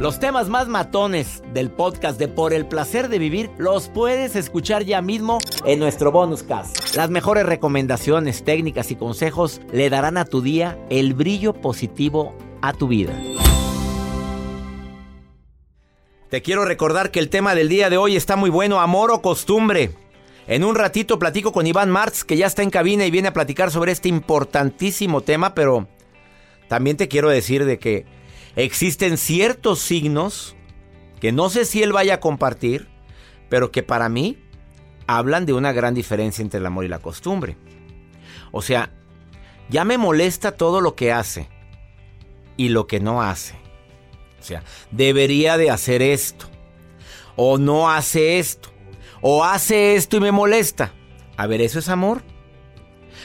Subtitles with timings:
[0.00, 4.84] Los temas más matones del podcast de Por el placer de vivir los puedes escuchar
[4.84, 6.94] ya mismo en nuestro bonus cast.
[6.94, 12.74] Las mejores recomendaciones, técnicas y consejos le darán a tu día el brillo positivo a
[12.74, 13.18] tu vida.
[16.28, 19.22] Te quiero recordar que el tema del día de hoy está muy bueno, amor o
[19.22, 19.92] costumbre.
[20.46, 23.32] En un ratito platico con Iván Martz, que ya está en cabina y viene a
[23.32, 25.88] platicar sobre este importantísimo tema, pero
[26.68, 28.04] también te quiero decir de que
[28.56, 30.56] existen ciertos signos
[31.20, 32.88] que no sé si él vaya a compartir,
[33.48, 34.38] pero que para mí
[35.06, 37.56] hablan de una gran diferencia entre el amor y la costumbre.
[38.50, 38.92] O sea,
[39.68, 41.48] ya me molesta todo lo que hace
[42.56, 43.54] y lo que no hace.
[44.40, 46.46] O sea, debería de hacer esto.
[47.36, 48.70] O no hace esto.
[49.20, 50.92] O hace esto y me molesta.
[51.36, 52.22] A ver, ¿eso es amor?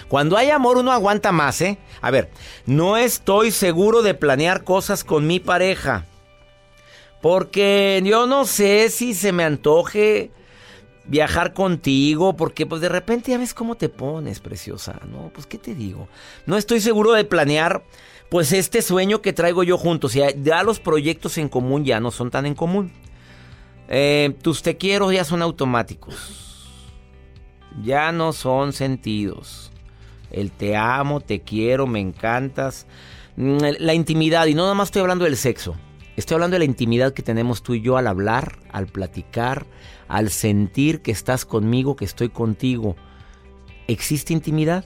[0.07, 1.77] Cuando hay amor uno aguanta más, ¿eh?
[2.01, 2.29] A ver,
[2.65, 6.05] no estoy seguro de planear cosas con mi pareja.
[7.21, 10.31] Porque yo no sé si se me antoje
[11.05, 15.29] viajar contigo, porque pues de repente ya ves cómo te pones, preciosa, ¿no?
[15.33, 16.07] Pues qué te digo.
[16.45, 17.83] No estoy seguro de planear
[18.29, 20.13] pues este sueño que traigo yo juntos.
[20.13, 22.91] Ya, ya los proyectos en común ya no son tan en común.
[23.87, 26.69] Eh, tus te quiero ya son automáticos.
[27.83, 29.70] Ya no son sentidos
[30.31, 32.87] el te amo, te quiero, me encantas,
[33.37, 35.75] mm, la intimidad, y no nada más estoy hablando del sexo,
[36.15, 39.65] estoy hablando de la intimidad que tenemos tú y yo al hablar, al platicar,
[40.07, 42.95] al sentir que estás conmigo, que estoy contigo.
[43.87, 44.85] ¿Existe intimidad?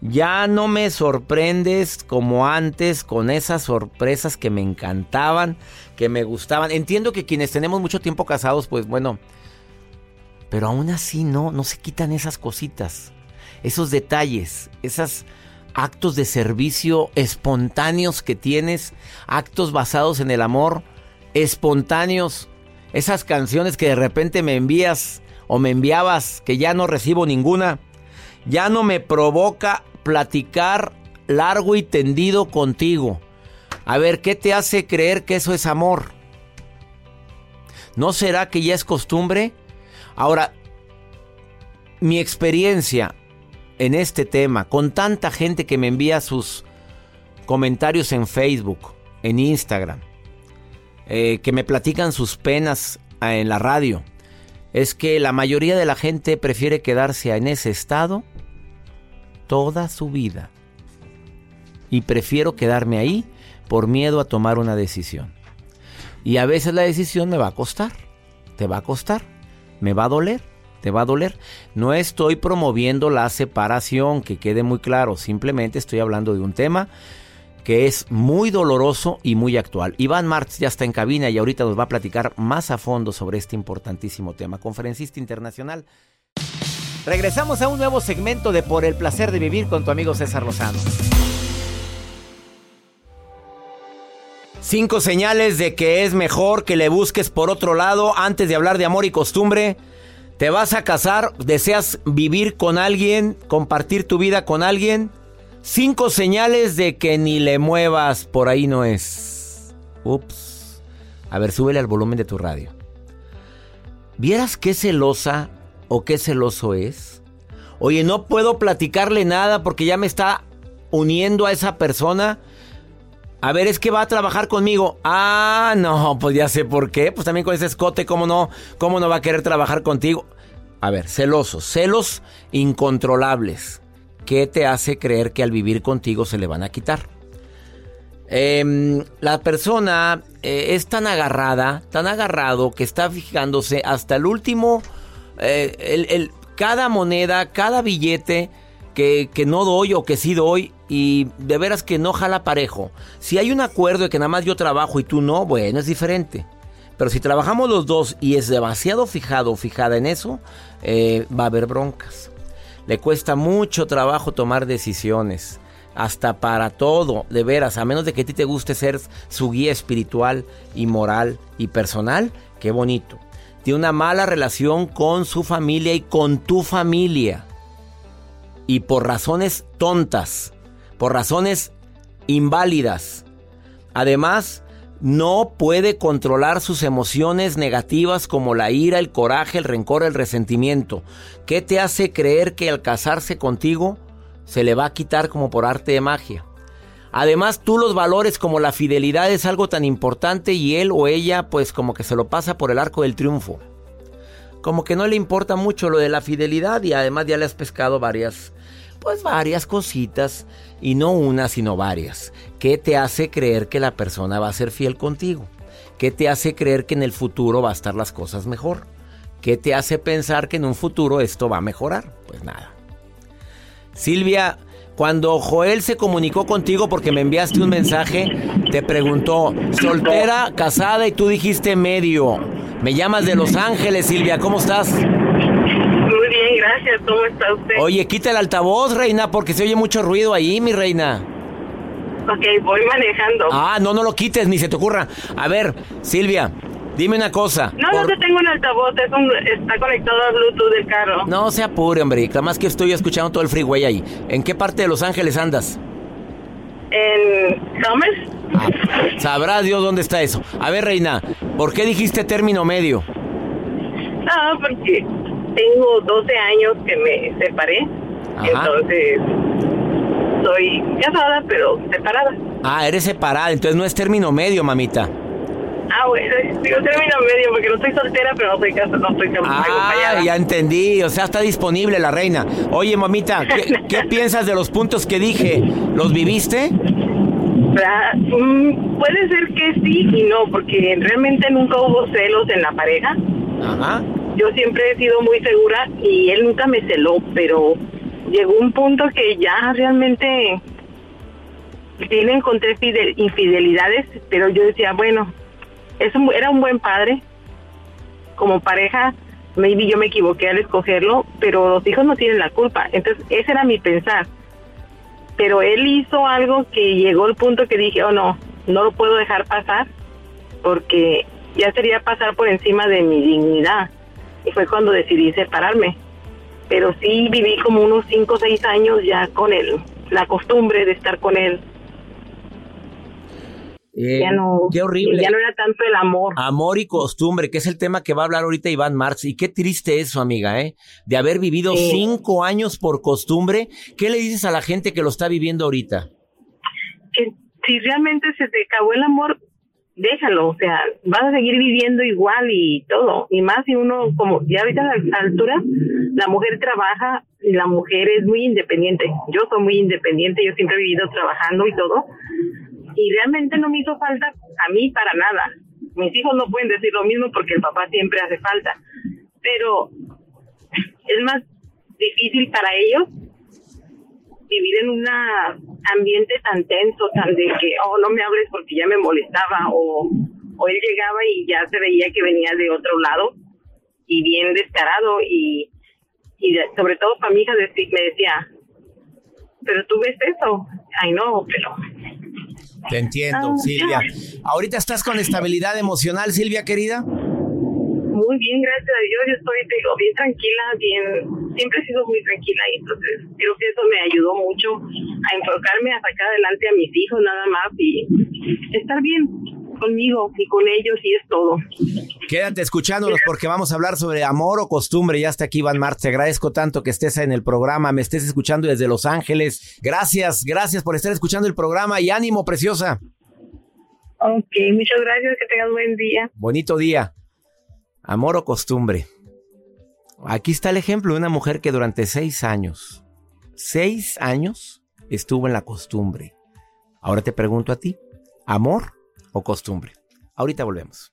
[0.00, 5.56] Ya no me sorprendes como antes con esas sorpresas que me encantaban,
[5.96, 6.70] que me gustaban.
[6.70, 9.18] Entiendo que quienes tenemos mucho tiempo casados, pues bueno,
[10.50, 13.12] pero aún así no, no se quitan esas cositas
[13.62, 15.24] esos detalles, esos
[15.74, 18.94] actos de servicio espontáneos que tienes,
[19.26, 20.82] actos basados en el amor,
[21.34, 22.48] espontáneos,
[22.92, 27.78] esas canciones que de repente me envías o me enviabas que ya no recibo ninguna,
[28.46, 30.92] ya no me provoca platicar
[31.26, 33.20] largo y tendido contigo.
[33.84, 36.12] A ver, ¿qué te hace creer que eso es amor?
[37.96, 39.52] ¿No será que ya es costumbre?
[40.16, 40.52] Ahora,
[42.00, 43.14] mi experiencia
[43.78, 46.64] en este tema, con tanta gente que me envía sus
[47.46, 50.00] comentarios en Facebook, en Instagram,
[51.06, 54.02] eh, que me platican sus penas ah, en la radio,
[54.72, 58.24] es que la mayoría de la gente prefiere quedarse en ese estado
[59.46, 60.50] toda su vida.
[61.90, 63.24] Y prefiero quedarme ahí
[63.66, 65.32] por miedo a tomar una decisión.
[66.22, 67.92] Y a veces la decisión me va a costar,
[68.56, 69.22] te va a costar,
[69.80, 70.42] me va a doler
[70.80, 71.38] te va a doler.
[71.74, 76.88] No estoy promoviendo la separación, que quede muy claro, simplemente estoy hablando de un tema
[77.68, 79.94] que es muy doloroso y muy actual.
[79.98, 83.12] Iván Martz ya está en cabina y ahorita nos va a platicar más a fondo
[83.12, 84.56] sobre este importantísimo tema.
[84.56, 85.84] Conferencista internacional.
[87.04, 90.44] Regresamos a un nuevo segmento de Por el placer de vivir con tu amigo César
[90.44, 90.78] Lozano.
[94.62, 98.78] Cinco señales de que es mejor que le busques por otro lado antes de hablar
[98.78, 99.76] de amor y costumbre.
[100.38, 101.36] ¿Te vas a casar?
[101.38, 103.36] ¿Deseas vivir con alguien?
[103.48, 105.10] ¿Compartir tu vida con alguien?
[105.62, 109.74] Cinco señales de que ni le muevas por ahí no es.
[110.04, 110.80] Ups.
[111.28, 112.70] A ver, súbele al volumen de tu radio.
[114.16, 115.50] ¿Vieras qué celosa
[115.88, 117.20] o qué celoso es?
[117.80, 120.44] Oye, no puedo platicarle nada porque ya me está
[120.92, 122.38] uniendo a esa persona.
[123.40, 124.98] A ver, es que va a trabajar conmigo.
[125.04, 127.12] Ah, no, pues ya sé por qué.
[127.12, 128.50] Pues también con ese escote, ¿cómo no?
[128.78, 130.26] ¿Cómo no va a querer trabajar contigo?
[130.80, 133.80] A ver, celosos, celos incontrolables.
[134.26, 137.08] ¿Qué te hace creer que al vivir contigo se le van a quitar?
[138.26, 144.82] Em, la persona eh, es tan agarrada, tan agarrado que está fijándose hasta el último,
[145.38, 148.50] eh, el, cada moneda, cada billete
[148.94, 152.90] que, que, no doy o que sí doy y de veras que no jala parejo.
[153.18, 155.86] Si hay un acuerdo de que nada más yo trabajo y tú no, bueno, es
[155.86, 156.46] diferente.
[156.96, 160.40] Pero si trabajamos los dos y es demasiado fijado o fijada en eso,
[160.82, 162.30] eh, va a haber broncas.
[162.86, 165.60] Le cuesta mucho trabajo tomar decisiones
[165.94, 169.50] hasta para todo, de veras, a menos de que a ti te guste ser su
[169.50, 170.44] guía espiritual
[170.74, 173.18] y moral y personal, qué bonito.
[173.64, 177.44] Tiene una mala relación con su familia y con tu familia.
[178.66, 180.52] Y por razones tontas,
[180.98, 181.72] por razones
[182.26, 183.24] inválidas.
[183.94, 184.62] Además,
[185.00, 191.02] no puede controlar sus emociones negativas como la ira, el coraje, el rencor, el resentimiento.
[191.46, 193.96] ¿Qué te hace creer que al casarse contigo
[194.48, 196.44] se le va a quitar como por arte de magia.
[197.12, 201.50] Además, tú los valores como la fidelidad es algo tan importante y él o ella
[201.50, 203.58] pues como que se lo pasa por el arco del triunfo.
[204.62, 207.54] Como que no le importa mucho lo de la fidelidad y además ya le has
[207.54, 208.52] pescado varias,
[208.98, 210.46] pues varias cositas
[210.80, 212.32] y no una sino varias.
[212.58, 215.44] ¿Qué te hace creer que la persona va a ser fiel contigo?
[215.98, 218.86] ¿Qué te hace creer que en el futuro va a estar las cosas mejor?
[219.40, 222.12] ¿Qué te hace pensar que en un futuro esto va a mejorar?
[222.26, 222.72] Pues nada.
[223.94, 224.58] Silvia,
[224.96, 228.28] cuando Joel se comunicó contigo porque me enviaste un mensaje,
[228.70, 232.38] te preguntó, soltera, casada y tú dijiste medio.
[232.82, 234.92] Me llamas de Los Ángeles, Silvia, ¿cómo estás?
[236.82, 237.00] Gracias.
[237.06, 237.74] ¿Cómo está usted?
[237.80, 241.22] Oye, quita el altavoz, reina, porque se oye mucho ruido ahí, mi reina.
[242.24, 243.46] Ok, voy manejando.
[243.50, 245.08] Ah, no, no lo quites, ni se te ocurra.
[245.36, 246.52] A ver, Silvia,
[246.98, 247.72] Dime una cosa.
[247.76, 251.26] No, no te tengo un altavoz, está conectado al Bluetooth del carro.
[251.26, 252.26] No se apure, hombre.
[252.26, 254.04] Nada más que estoy escuchando todo el freeway ahí.
[254.28, 255.78] ¿En qué parte de Los Ángeles andas?
[256.90, 258.22] En Commerce.
[258.52, 258.68] Ah,
[259.18, 260.42] sabrá Dios dónde está eso.
[260.58, 261.22] A ver, Reina,
[261.56, 263.04] ¿por qué dijiste término medio?
[263.06, 265.06] No, porque
[265.58, 267.86] tengo 12 años que me separé.
[268.42, 269.20] Entonces,
[270.44, 272.34] soy casada, pero separada.
[272.62, 275.08] Ah, eres separada, entonces no es término medio, mamita.
[275.90, 279.30] Ah, bueno, digo término medio porque no estoy soltera, pero no estoy casada, no estoy
[279.44, 282.46] ah, ya entendí, o sea, está disponible la reina.
[282.70, 283.46] Oye, mamita,
[283.88, 285.62] ¿qué, piensas de los puntos que dije?
[285.94, 286.70] ¿Los viviste?
[286.70, 293.16] Mm, puede ser que sí y no, porque realmente nunca hubo celos en la pareja.
[293.62, 294.02] Ajá.
[294.38, 297.74] Yo siempre he sido muy segura y él nunca me celó, pero
[298.30, 300.60] llegó un punto que ya realmente
[301.98, 302.76] sí le encontré
[303.16, 305.32] infidelidades, pero yo decía, bueno,
[305.98, 307.20] era un buen padre.
[308.36, 309.12] Como pareja,
[309.56, 312.88] maybe yo me equivoqué al escogerlo, pero los hijos no tienen la culpa.
[312.92, 314.28] Entonces, ese era mi pensar.
[315.36, 319.16] Pero él hizo algo que llegó al punto que dije, oh no, no lo puedo
[319.16, 319.88] dejar pasar,
[320.62, 323.90] porque ya sería pasar por encima de mi dignidad.
[324.44, 325.96] Y fue cuando decidí separarme.
[326.68, 329.76] Pero sí viví como unos 5 o 6 años ya con él,
[330.10, 331.60] la costumbre de estar con él
[334.00, 335.20] eh, ya no, qué horrible.
[335.20, 336.34] Ya no era tanto el amor.
[336.36, 339.24] Amor y costumbre, que es el tema que va a hablar ahorita Iván Marx.
[339.24, 340.76] Y qué triste eso, amiga, ¿eh?
[341.06, 343.68] De haber vivido cinco años por costumbre.
[343.96, 346.10] ¿Qué le dices a la gente que lo está viviendo ahorita?
[347.12, 347.32] Que
[347.66, 349.40] si realmente se te acabó el amor,
[349.98, 350.48] déjalo.
[350.48, 353.26] O sea, vas a seguir viviendo igual y todo.
[353.30, 355.62] Y más si uno, como ya ahorita a la altura,
[356.14, 359.04] la mujer trabaja y la mujer es muy independiente.
[359.28, 362.06] Yo soy muy independiente, yo siempre he vivido trabajando y todo
[362.98, 365.52] y realmente no me hizo falta a mí para nada.
[365.94, 368.74] Mis hijos no pueden decir lo mismo porque el papá siempre hace falta,
[369.40, 369.90] pero
[371.06, 371.42] es más
[371.96, 373.08] difícil para ellos
[374.48, 375.04] vivir en un
[375.98, 380.08] ambiente tan tenso, tan de que, oh, no me hables porque ya me molestaba, o,
[380.56, 383.34] o él llegaba y ya se veía que venía de otro lado
[384.06, 385.70] y bien descarado y,
[386.38, 388.48] y sobre todo para mi hija me decía,
[389.64, 390.66] pero tú ves eso,
[391.02, 391.76] ay no, pero
[392.88, 394.00] te entiendo, ah, Silvia.
[394.44, 397.04] ¿Ahorita estás con estabilidad emocional, Silvia, querida?
[398.18, 399.22] Muy bien, gracias a Dios.
[399.28, 401.04] Yo estoy digo, bien tranquila, bien.
[401.54, 405.92] Siempre he sido muy tranquila y entonces creo que eso me ayudó mucho a enfocarme,
[405.94, 408.08] a sacar adelante a mis hijos nada más y
[408.74, 409.22] estar bien.
[409.78, 411.58] conmigo y con ellos y es todo.
[412.28, 415.20] Quédate escuchándonos porque vamos a hablar sobre amor o costumbre.
[415.20, 416.02] Ya está aquí Iván Martz.
[416.02, 419.78] Te agradezco tanto que estés en el programa, me estés escuchando desde Los Ángeles.
[419.80, 422.98] Gracias, gracias por estar escuchando el programa y ánimo, preciosa.
[424.18, 426.28] Ok, muchas gracias, que tengas buen día.
[426.34, 427.14] Bonito día.
[428.08, 429.06] Amor o costumbre.
[430.24, 433.04] Aquí está el ejemplo de una mujer que durante seis años,
[433.54, 436.34] seis años, estuvo en la costumbre.
[437.02, 437.98] Ahora te pregunto a ti,
[438.46, 438.94] ¿amor
[439.32, 439.92] o costumbre?
[440.34, 441.12] Ahorita volvemos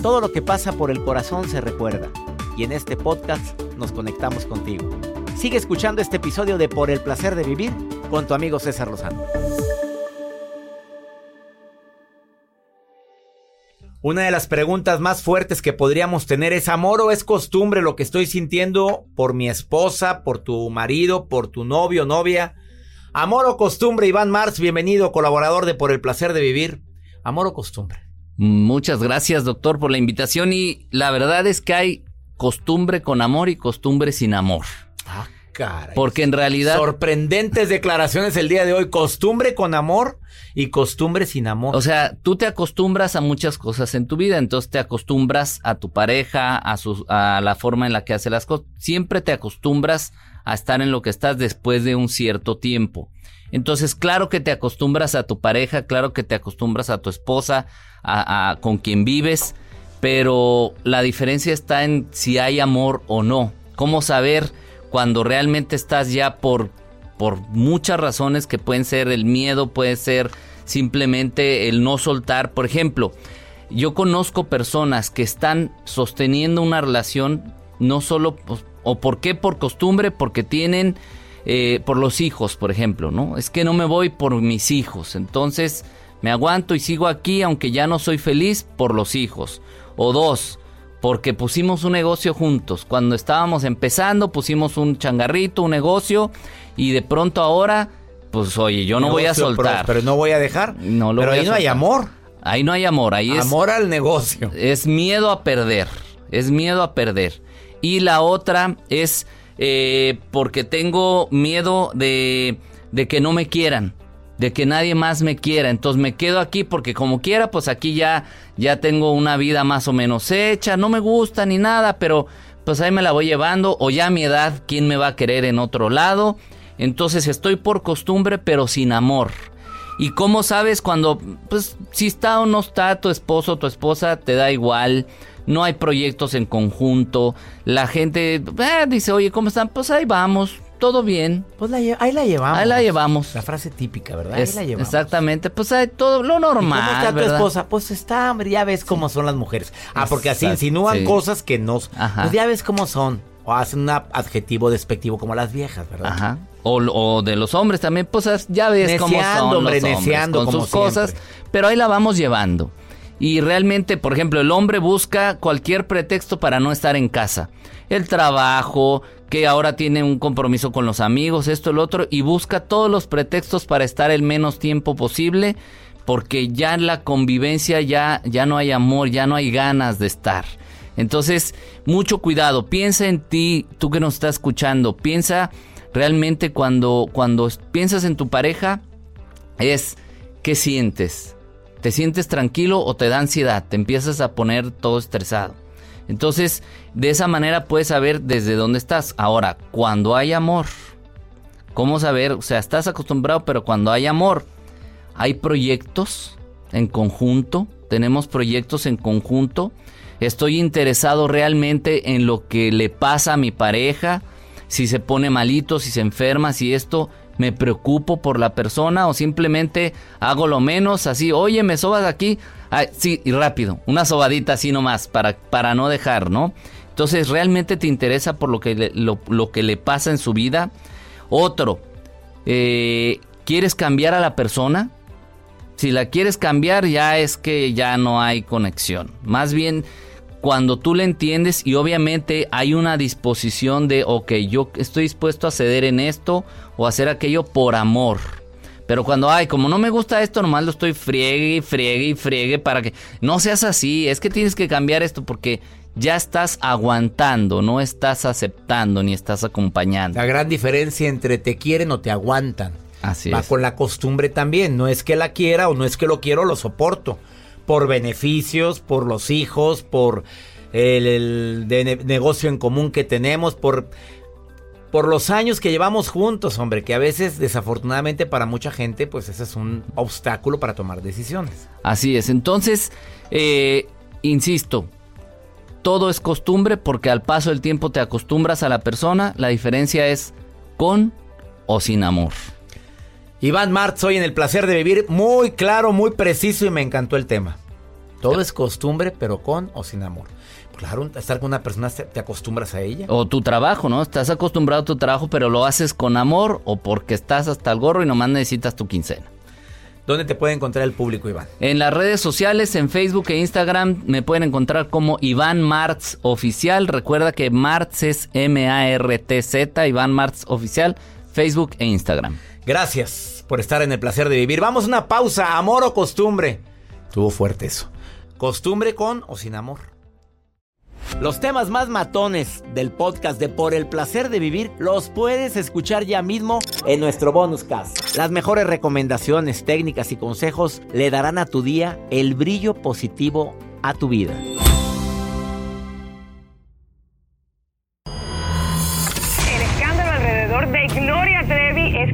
[0.00, 2.12] Todo lo que pasa por el corazón se recuerda.
[2.56, 4.88] Y en este podcast nos conectamos contigo.
[5.36, 7.72] Sigue escuchando este episodio de Por el Placer de Vivir
[8.08, 9.24] con tu amigo César Lozano.
[14.00, 17.96] Una de las preguntas más fuertes que podríamos tener es, ¿amor o es costumbre lo
[17.96, 22.54] que estoy sintiendo por mi esposa, por tu marido, por tu novio novia?
[23.12, 26.84] Amor o costumbre, Iván Marx, bienvenido, colaborador de Por el Placer de Vivir.
[27.24, 28.07] Amor o costumbre.
[28.38, 30.52] Muchas gracias, doctor, por la invitación.
[30.52, 32.04] Y la verdad es que hay
[32.36, 34.64] costumbre con amor y costumbre sin amor.
[35.06, 35.94] Ah, caray.
[35.96, 36.76] Porque en realidad.
[36.76, 38.90] Sorprendentes declaraciones el día de hoy.
[38.90, 40.20] Costumbre con amor
[40.54, 41.74] y costumbre sin amor.
[41.74, 44.38] O sea, tú te acostumbras a muchas cosas en tu vida.
[44.38, 48.30] Entonces te acostumbras a tu pareja, a, su, a la forma en la que hace
[48.30, 48.66] las cosas.
[48.76, 50.12] Siempre te acostumbras
[50.44, 53.10] a estar en lo que estás después de un cierto tiempo.
[53.52, 57.66] Entonces, claro que te acostumbras a tu pareja, claro que te acostumbras a tu esposa,
[58.02, 59.54] a, con quien vives,
[60.00, 63.52] pero la diferencia está en si hay amor o no.
[63.76, 64.50] ¿Cómo saber
[64.90, 66.70] cuando realmente estás ya por,
[67.18, 70.30] por muchas razones que pueden ser el miedo, puede ser
[70.64, 72.52] simplemente el no soltar?
[72.52, 73.12] Por ejemplo,
[73.70, 79.58] yo conozco personas que están sosteniendo una relación no solo, pues, o por qué por
[79.58, 80.96] costumbre, porque tienen,
[81.44, 83.36] eh, por los hijos, por ejemplo, ¿no?
[83.36, 85.84] Es que no me voy por mis hijos, entonces
[86.20, 89.62] me aguanto y sigo aquí aunque ya no soy feliz por los hijos.
[89.96, 90.58] O dos,
[91.00, 92.84] porque pusimos un negocio juntos.
[92.86, 96.30] Cuando estábamos empezando pusimos un changarrito, un negocio
[96.76, 97.90] y de pronto ahora,
[98.30, 99.86] pues oye, yo no voy a soltar.
[99.86, 100.76] Pero, no voy a dejar.
[100.76, 102.08] No lo pero ahí no hay amor.
[102.42, 103.42] Ahí no hay amor, ahí es...
[103.42, 104.50] Amor al negocio.
[104.54, 105.88] Es miedo a perder,
[106.30, 107.42] es miedo a perder.
[107.80, 109.26] Y la otra es
[109.58, 112.58] eh, porque tengo miedo de,
[112.92, 113.94] de que no me quieran
[114.38, 115.68] de que nadie más me quiera.
[115.68, 118.24] Entonces me quedo aquí porque como quiera, pues aquí ya,
[118.56, 120.76] ya tengo una vida más o menos hecha.
[120.76, 122.26] No me gusta ni nada, pero
[122.64, 123.76] pues ahí me la voy llevando.
[123.80, 126.36] O ya a mi edad, ¿quién me va a querer en otro lado?
[126.78, 129.32] Entonces estoy por costumbre, pero sin amor.
[129.98, 134.16] ¿Y cómo sabes cuando, pues, si está o no está tu esposo o tu esposa,
[134.16, 135.06] te da igual?
[135.48, 137.34] No hay proyectos en conjunto.
[137.64, 138.42] La gente eh,
[138.86, 139.68] dice, oye, ¿cómo están?
[139.68, 141.44] Pues ahí vamos todo bien.
[141.58, 142.58] Pues ahí la llevamos.
[142.58, 143.34] Ahí la llevamos.
[143.34, 144.34] La frase típica, ¿verdad?
[144.34, 144.88] ahí la llevamos.
[144.88, 146.80] Exactamente, pues hay todo lo normal.
[146.80, 147.66] ¿Y ¿Cómo está tu esposa?
[147.66, 149.72] Pues está, hombre, ya ves cómo son las mujeres.
[149.94, 151.80] Ah, porque así insinúan cosas que no.
[151.96, 152.22] Ajá.
[152.22, 153.20] Pues ya ves cómo son.
[153.44, 156.12] O hacen un adjetivo despectivo como las viejas, ¿verdad?
[156.12, 156.38] Ajá.
[156.62, 160.66] O, de los hombres también, pues ya ves cómo son hombre, los hombres con sus
[160.68, 161.14] cosas.
[161.50, 162.70] Pero ahí la vamos llevando.
[163.20, 167.50] Y realmente, por ejemplo, el hombre busca cualquier pretexto para no estar en casa.
[167.88, 172.60] El trabajo, que ahora tiene un compromiso con los amigos, esto, el otro, y busca
[172.60, 175.56] todos los pretextos para estar el menos tiempo posible,
[176.04, 180.06] porque ya en la convivencia ya, ya no hay amor, ya no hay ganas de
[180.06, 180.44] estar.
[180.96, 181.54] Entonces,
[181.86, 185.50] mucho cuidado, piensa en ti, tú que nos estás escuchando, piensa
[185.92, 188.80] realmente cuando, cuando piensas en tu pareja,
[189.58, 189.96] es
[190.42, 191.37] qué sientes.
[191.80, 193.64] ¿Te sientes tranquilo o te da ansiedad?
[193.68, 195.54] Te empiezas a poner todo estresado.
[196.08, 196.62] Entonces,
[196.94, 199.14] de esa manera puedes saber desde dónde estás.
[199.18, 200.66] Ahora, cuando hay amor,
[201.74, 202.32] ¿cómo saber?
[202.32, 204.46] O sea, estás acostumbrado, pero cuando hay amor,
[205.14, 206.36] hay proyectos
[206.72, 209.72] en conjunto, tenemos proyectos en conjunto.
[210.20, 214.22] Estoy interesado realmente en lo que le pasa a mi pareja,
[214.66, 217.08] si se pone malito, si se enferma, si esto
[217.38, 222.38] me preocupo por la persona o simplemente hago lo menos así, oye, me sobas aquí,
[222.96, 226.52] sí, y rápido, una sobadita así nomás para, para no dejar, ¿no?
[226.90, 230.72] Entonces, ¿realmente te interesa por lo que le, lo, que le pasa en su vida?
[231.30, 231.78] Otro,
[232.44, 234.90] eh, ¿quieres cambiar a la persona?
[235.76, 239.12] Si la quieres cambiar ya es que ya no hay conexión.
[239.22, 239.84] Más bien
[240.40, 245.50] cuando tú le entiendes y obviamente hay una disposición de, ok, yo estoy dispuesto a
[245.50, 246.44] ceder en esto
[246.76, 248.18] o hacer aquello por amor.
[248.86, 252.58] Pero cuando, ay, como no me gusta esto, nomás lo estoy friegue friegue y friegue
[252.58, 254.08] para que no seas así.
[254.08, 255.60] Es que tienes que cambiar esto porque
[255.94, 260.18] ya estás aguantando, no estás aceptando ni estás acompañando.
[260.18, 262.72] La gran diferencia entre te quieren o te aguantan.
[263.02, 264.76] Así Va con la costumbre también.
[264.76, 267.18] No es que la quiera o no es que lo quiero, lo soporto
[267.68, 270.24] por beneficios, por los hijos, por
[270.72, 271.66] el,
[272.06, 273.90] negocio en común que tenemos, por,
[274.90, 279.28] por los años que llevamos juntos, hombre, que a veces desafortunadamente para mucha gente pues
[279.28, 281.68] ese es un obstáculo para tomar decisiones.
[281.82, 282.90] Así es, entonces,
[283.30, 283.86] eh,
[284.22, 284.86] insisto,
[285.82, 290.08] todo es costumbre porque al paso del tiempo te acostumbras a la persona, la diferencia
[290.08, 290.32] es
[290.78, 291.12] con
[291.66, 292.32] o sin amor.
[293.40, 297.16] Iván Martz hoy en el placer de vivir, muy claro, muy preciso y me encantó
[297.16, 297.56] el tema.
[298.20, 300.26] Todo es costumbre, pero con o sin amor.
[300.76, 303.06] Claro, estar con una persona te acostumbras a ella.
[303.08, 304.02] O tu trabajo, ¿no?
[304.02, 307.78] Estás acostumbrado a tu trabajo, pero lo haces con amor o porque estás hasta el
[307.78, 309.26] gorro y nomás necesitas tu quincena.
[310.04, 311.46] ¿Dónde te puede encontrar el público, Iván?
[311.60, 316.88] En las redes sociales, en Facebook e Instagram, me pueden encontrar como Iván Martz Oficial.
[316.88, 320.96] Recuerda que Martz es M-A-R-T-Z, Iván Martz Oficial,
[321.32, 322.36] Facebook e Instagram.
[322.68, 324.60] Gracias por estar en el placer de vivir.
[324.60, 326.60] Vamos a una pausa, amor o costumbre.
[327.10, 327.90] Tuvo fuerte eso.
[328.36, 329.78] Costumbre con o sin amor.
[331.18, 336.04] Los temas más matones del podcast de Por el placer de vivir los puedes escuchar
[336.04, 338.14] ya mismo en nuestro bonus cast.
[338.16, 343.94] Las mejores recomendaciones, técnicas y consejos le darán a tu día el brillo positivo a
[343.94, 344.34] tu vida.